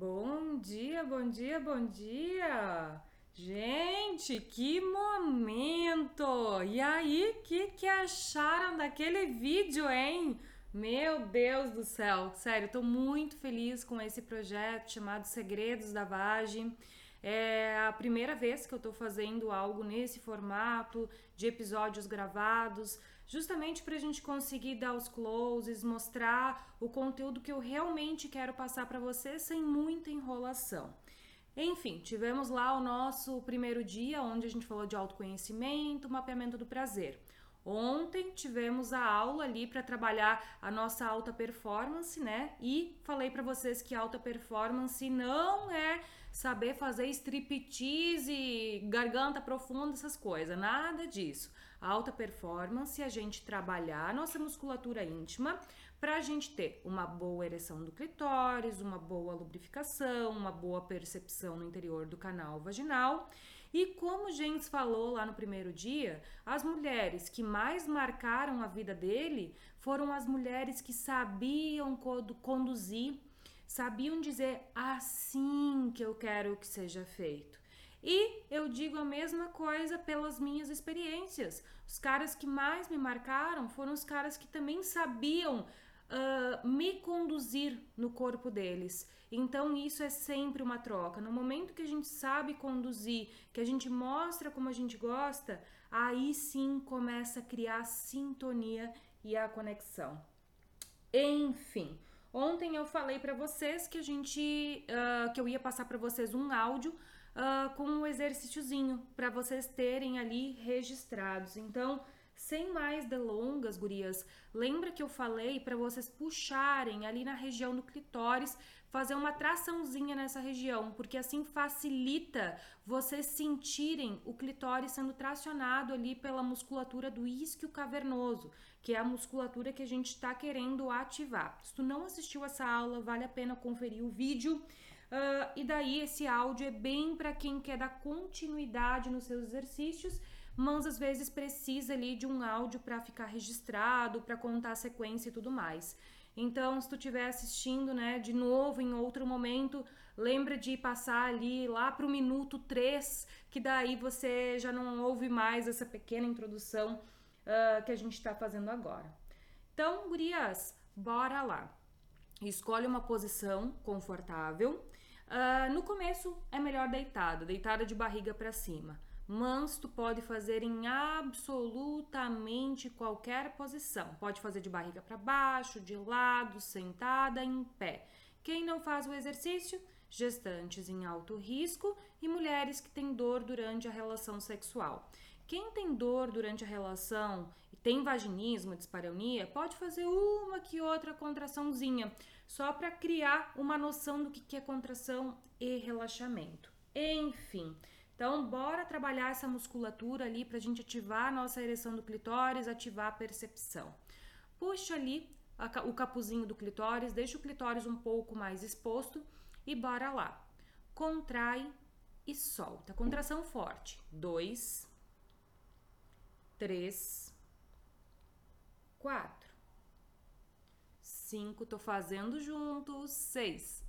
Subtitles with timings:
[0.00, 3.02] Bom dia, bom dia, bom dia!
[3.34, 6.62] Gente, que momento!
[6.64, 10.38] E aí, o que, que acharam daquele vídeo, hein?
[10.72, 16.76] Meu Deus do céu, sério, tô muito feliz com esse projeto chamado Segredos da Vagem.
[17.20, 23.82] É a primeira vez que eu tô fazendo algo nesse formato de episódios gravados, justamente
[23.82, 28.86] para a gente conseguir dar os closes, mostrar o conteúdo que eu realmente quero passar
[28.86, 30.92] para você sem muita enrolação.
[31.56, 36.64] Enfim, tivemos lá o nosso primeiro dia, onde a gente falou de autoconhecimento, mapeamento do
[36.64, 37.20] prazer.
[37.64, 42.54] Ontem tivemos a aula ali para trabalhar a nossa alta performance, né?
[42.60, 46.00] E falei para vocês que alta performance não é
[46.38, 51.52] saber fazer striptease, garganta profunda, essas coisas, nada disso.
[51.80, 55.58] A alta performance a gente trabalhar a nossa musculatura íntima
[56.00, 61.56] para a gente ter uma boa ereção do clitóris, uma boa lubrificação, uma boa percepção
[61.56, 63.28] no interior do canal vaginal.
[63.74, 68.94] E como Jens falou lá no primeiro dia, as mulheres que mais marcaram a vida
[68.94, 73.18] dele foram as mulheres que sabiam conduzir,
[73.68, 77.60] sabiam dizer assim que eu quero que seja feito.
[78.02, 81.62] E eu digo a mesma coisa pelas minhas experiências.
[81.86, 87.78] Os caras que mais me marcaram foram os caras que também sabiam uh, me conduzir
[87.96, 89.06] no corpo deles.
[89.30, 91.20] Então isso é sempre uma troca.
[91.20, 95.62] No momento que a gente sabe conduzir, que a gente mostra como a gente gosta,
[95.90, 98.90] aí sim começa a criar a sintonia
[99.22, 100.18] e a conexão.
[101.12, 101.98] Enfim,
[102.32, 106.34] ontem eu falei para vocês que a gente, uh, que eu ia passar para vocês
[106.34, 111.56] um áudio uh, com um exercíciozinho para vocês terem ali registrados.
[111.56, 112.00] Então
[112.38, 117.82] sem mais delongas, gurias, lembra que eu falei para vocês puxarem ali na região do
[117.82, 118.56] clitóris,
[118.90, 126.14] fazer uma traçãozinha nessa região, porque assim facilita vocês sentirem o clitóris sendo tracionado ali
[126.14, 128.50] pela musculatura do isquio cavernoso,
[128.82, 131.58] que é a musculatura que a gente está querendo ativar.
[131.62, 134.56] Se tu não assistiu essa aula, vale a pena conferir o vídeo.
[134.56, 140.20] Uh, e daí esse áudio é bem para quem quer dar continuidade nos seus exercícios
[140.58, 145.28] mas às vezes precisa ali de um áudio para ficar registrado, para contar a sequência
[145.28, 145.96] e tudo mais.
[146.40, 149.84] Então, se tu estiver assistindo, né, de novo em outro momento,
[150.16, 155.28] lembra de passar ali lá para o minuto 3, que daí você já não ouve
[155.28, 159.12] mais essa pequena introdução uh, que a gente está fazendo agora.
[159.74, 161.76] Então, gurias, bora lá.
[162.40, 164.88] Escolhe uma posição confortável.
[165.26, 168.96] Uh, no começo é melhor deitada, deitada de barriga para cima
[169.28, 174.16] mas tu pode fazer em absolutamente qualquer posição.
[174.18, 178.08] Pode fazer de barriga para baixo, de lado, sentada, em pé.
[178.42, 179.78] Quem não faz o exercício?
[180.08, 185.10] Gestantes em alto risco e mulheres que têm dor durante a relação sexual.
[185.46, 191.12] Quem tem dor durante a relação e tem vaginismo, dispareunia, pode fazer uma que outra
[191.12, 192.10] contraçãozinha,
[192.46, 196.72] só para criar uma noção do que é contração e relaxamento.
[196.94, 197.76] Enfim,
[198.18, 202.66] então, bora trabalhar essa musculatura ali para a gente ativar a nossa ereção do clitóris,
[202.66, 203.94] ativar a percepção.
[204.58, 209.24] Puxa ali a, o capuzinho do clitóris, deixa o clitóris um pouco mais exposto
[209.64, 210.44] e bora lá.
[210.96, 211.72] Contrai
[212.26, 212.92] e solta.
[212.92, 214.00] Contração forte.
[214.10, 214.84] Dois,
[216.58, 217.32] três,
[218.98, 219.54] quatro,
[221.00, 221.64] cinco.
[221.64, 223.12] Tô fazendo juntos.
[223.12, 223.84] Seis,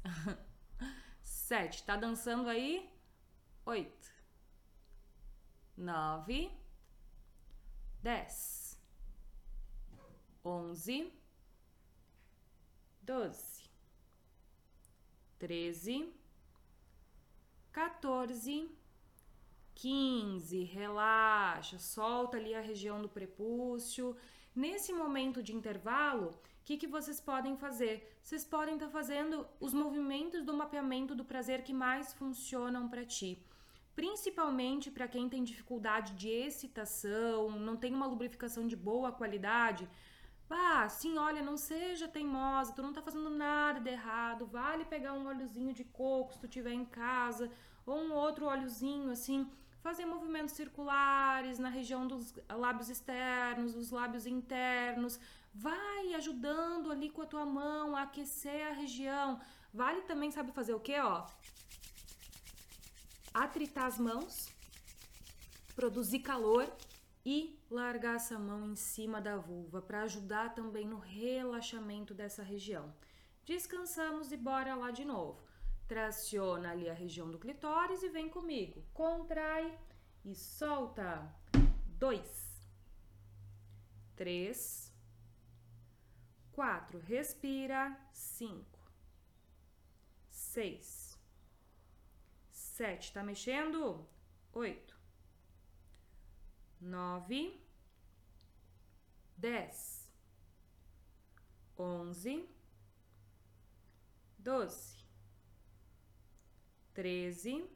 [1.19, 1.84] sete.
[1.84, 2.88] Tá dançando aí?
[3.66, 4.19] Oito
[5.79, 6.51] nove,
[8.03, 8.78] dez,
[10.44, 11.12] onze,
[13.01, 13.63] doze,
[15.38, 16.13] treze,
[17.72, 18.69] 14,
[19.73, 20.63] 15.
[20.63, 24.18] Relaxa, solta ali a região do prepúcio.
[24.53, 28.19] Nesse momento de intervalo, o que, que vocês podem fazer?
[28.22, 33.06] Vocês podem estar tá fazendo os movimentos do mapeamento do prazer que mais funcionam para
[33.06, 33.42] ti
[34.00, 39.90] principalmente para quem tem dificuldade de excitação, não tem uma lubrificação de boa qualidade.
[40.50, 44.46] Ah, sim, olha, não seja teimosa, tu não tá fazendo nada de errado.
[44.46, 47.51] Vale pegar um óleozinho de coco se tu tiver em casa,
[47.86, 49.46] ou um outro óleozinho assim,
[49.81, 55.19] fazer movimentos circulares na região dos lábios externos, dos lábios internos.
[55.54, 59.42] Vai ajudando ali com a tua mão a aquecer a região.
[59.74, 61.25] Vale também, sabe fazer o quê, ó?
[63.44, 64.47] Atritar as mãos,
[65.75, 66.68] produzir calor
[67.25, 72.94] e largar essa mão em cima da vulva para ajudar também no relaxamento dessa região.
[73.45, 75.41] Descansamos e bora lá de novo.
[75.88, 78.86] traciona ali a região do clitóris e vem comigo.
[78.94, 79.75] Contrai
[80.24, 81.27] e solta.
[81.97, 82.62] Dois,
[84.15, 84.94] três,
[86.51, 87.00] quatro.
[87.00, 87.97] Respira.
[88.12, 88.80] Cinco,
[90.30, 91.08] seis,
[92.79, 93.11] sete.
[93.11, 94.07] Tá mexendo?
[94.53, 94.97] Oito,
[96.79, 97.61] nove,
[99.35, 100.09] dez,
[101.77, 102.49] onze,
[104.37, 104.97] doze
[106.93, 107.69] treze,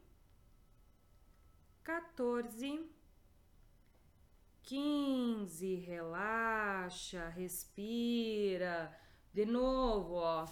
[1.84, 2.90] quatorze,
[4.62, 5.76] quinze.
[5.76, 8.98] Relaxa, respira.
[9.34, 10.48] De novo, ó.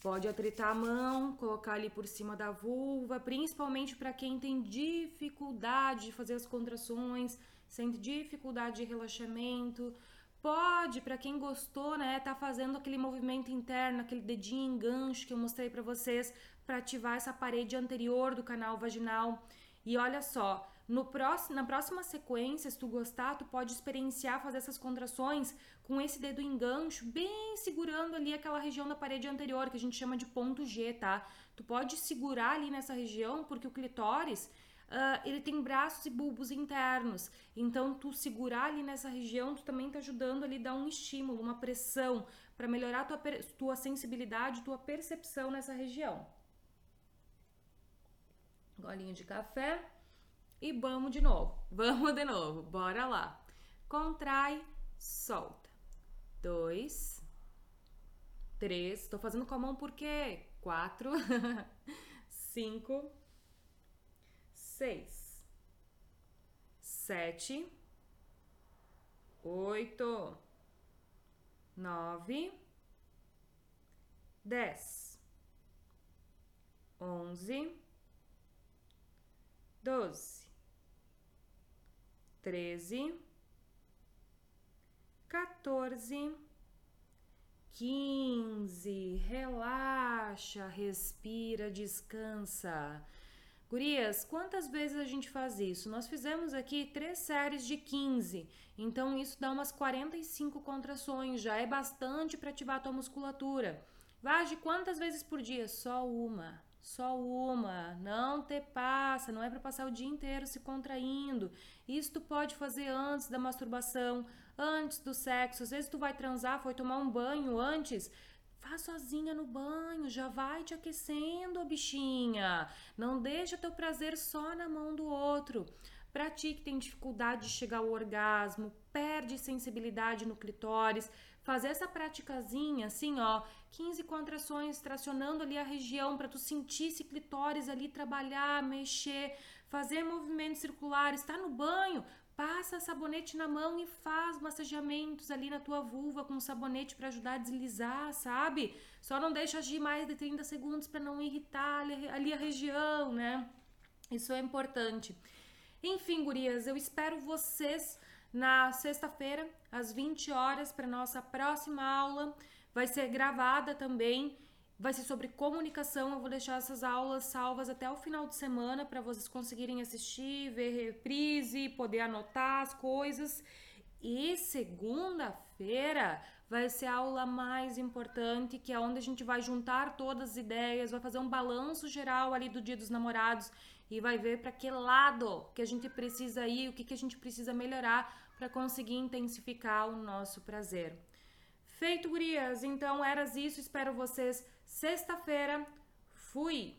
[0.00, 6.06] Pode atritar a mão, colocar ali por cima da vulva, principalmente para quem tem dificuldade
[6.06, 7.36] de fazer as contrações,
[7.66, 9.92] sente dificuldade de relaxamento.
[10.40, 15.32] Pode, para quem gostou, né, tá fazendo aquele movimento interno, aquele dedinho em gancho que
[15.32, 16.32] eu mostrei para vocês,
[16.64, 19.42] para ativar essa parede anterior do canal vaginal.
[19.84, 24.56] E olha só, no próximo, na próxima sequência, se tu gostar, tu pode experienciar fazer
[24.56, 29.68] essas contrações com esse dedo em gancho, bem segurando ali aquela região da parede anterior,
[29.68, 31.28] que a gente chama de ponto G, tá?
[31.54, 34.50] Tu pode segurar ali nessa região, porque o clitóris,
[34.88, 37.30] Uh, ele tem braços e bulbos internos.
[37.54, 41.42] Então, tu segurar ali nessa região, tu também tá ajudando ali a dar um estímulo,
[41.42, 42.26] uma pressão
[42.56, 43.20] para melhorar tua,
[43.58, 46.26] tua sensibilidade, tua percepção nessa região
[48.78, 49.84] golinho de café
[50.60, 51.56] e vamos de novo.
[51.70, 53.44] Vamos de novo, bora lá.
[53.88, 54.64] Contrai,
[54.98, 55.68] solta.
[56.42, 57.22] Dois,
[58.58, 59.02] três.
[59.02, 61.12] Estou fazendo com a mão porque quatro,
[62.28, 63.10] cinco,
[64.52, 65.46] seis,
[66.80, 67.70] sete,
[69.42, 70.36] oito,
[71.76, 72.52] nove,
[74.44, 75.20] dez,
[77.00, 77.78] onze.
[79.80, 80.47] Doze,
[82.42, 83.14] treze,
[85.30, 86.34] quatorze,
[87.72, 89.16] quinze.
[89.28, 93.04] Relaxa, respira, descansa.
[93.70, 95.90] Gurias, quantas vezes a gente faz isso?
[95.90, 98.48] Nós fizemos aqui três séries de 15,
[98.78, 103.86] então isso dá umas 45 contrações, já é bastante para ativar a tua musculatura.
[104.22, 105.68] Vage quantas vezes por dia?
[105.68, 106.62] Só uma.
[106.80, 111.52] Só uma, não te passa, não é para passar o dia inteiro se contraindo.
[111.88, 114.26] Isso tu pode fazer antes da masturbação,
[114.56, 115.62] antes do sexo.
[115.62, 118.10] Às vezes tu vai transar, foi tomar um banho antes,
[118.60, 122.68] Faz sozinha no banho, já vai te aquecendo, bichinha.
[122.96, 125.64] Não deixa teu prazer só na mão do outro.
[126.12, 131.10] Pra ti que tem dificuldade de chegar ao orgasmo, perde sensibilidade no clitóris,
[131.42, 137.04] fazer essa praticazinha assim, ó, 15 contrações tracionando ali a região para tu sentir esse
[137.04, 139.36] clitóris ali trabalhar, mexer,
[139.68, 142.04] fazer movimentos circulares, tá no banho,
[142.36, 147.32] passa sabonete na mão e faz massageamentos ali na tua vulva com sabonete para ajudar
[147.32, 148.76] a deslizar, sabe?
[149.00, 153.48] Só não deixa agir mais de 30 segundos para não irritar ali a região, né?
[154.10, 155.16] Isso é importante.
[155.82, 157.98] Enfim, gurias, eu espero vocês
[158.32, 162.36] na sexta-feira, às 20 horas, para nossa próxima aula.
[162.74, 164.36] Vai ser gravada também.
[164.78, 166.12] Vai ser sobre comunicação.
[166.12, 170.50] Eu vou deixar essas aulas salvas até o final de semana para vocês conseguirem assistir,
[170.50, 173.42] ver reprise, poder anotar as coisas.
[174.02, 179.96] E segunda-feira vai ser a aula mais importante, que é onde a gente vai juntar
[179.96, 183.50] todas as ideias, vai fazer um balanço geral ali do Dia dos Namorados
[183.90, 186.96] e vai ver para que lado que a gente precisa ir, o que, que a
[186.96, 188.02] gente precisa melhorar
[188.38, 190.96] para conseguir intensificar o nosso prazer.
[191.64, 192.62] Feito, gurias?
[192.62, 193.60] Então, eras isso.
[193.60, 195.66] Espero vocês sexta-feira.
[196.14, 196.77] Fui!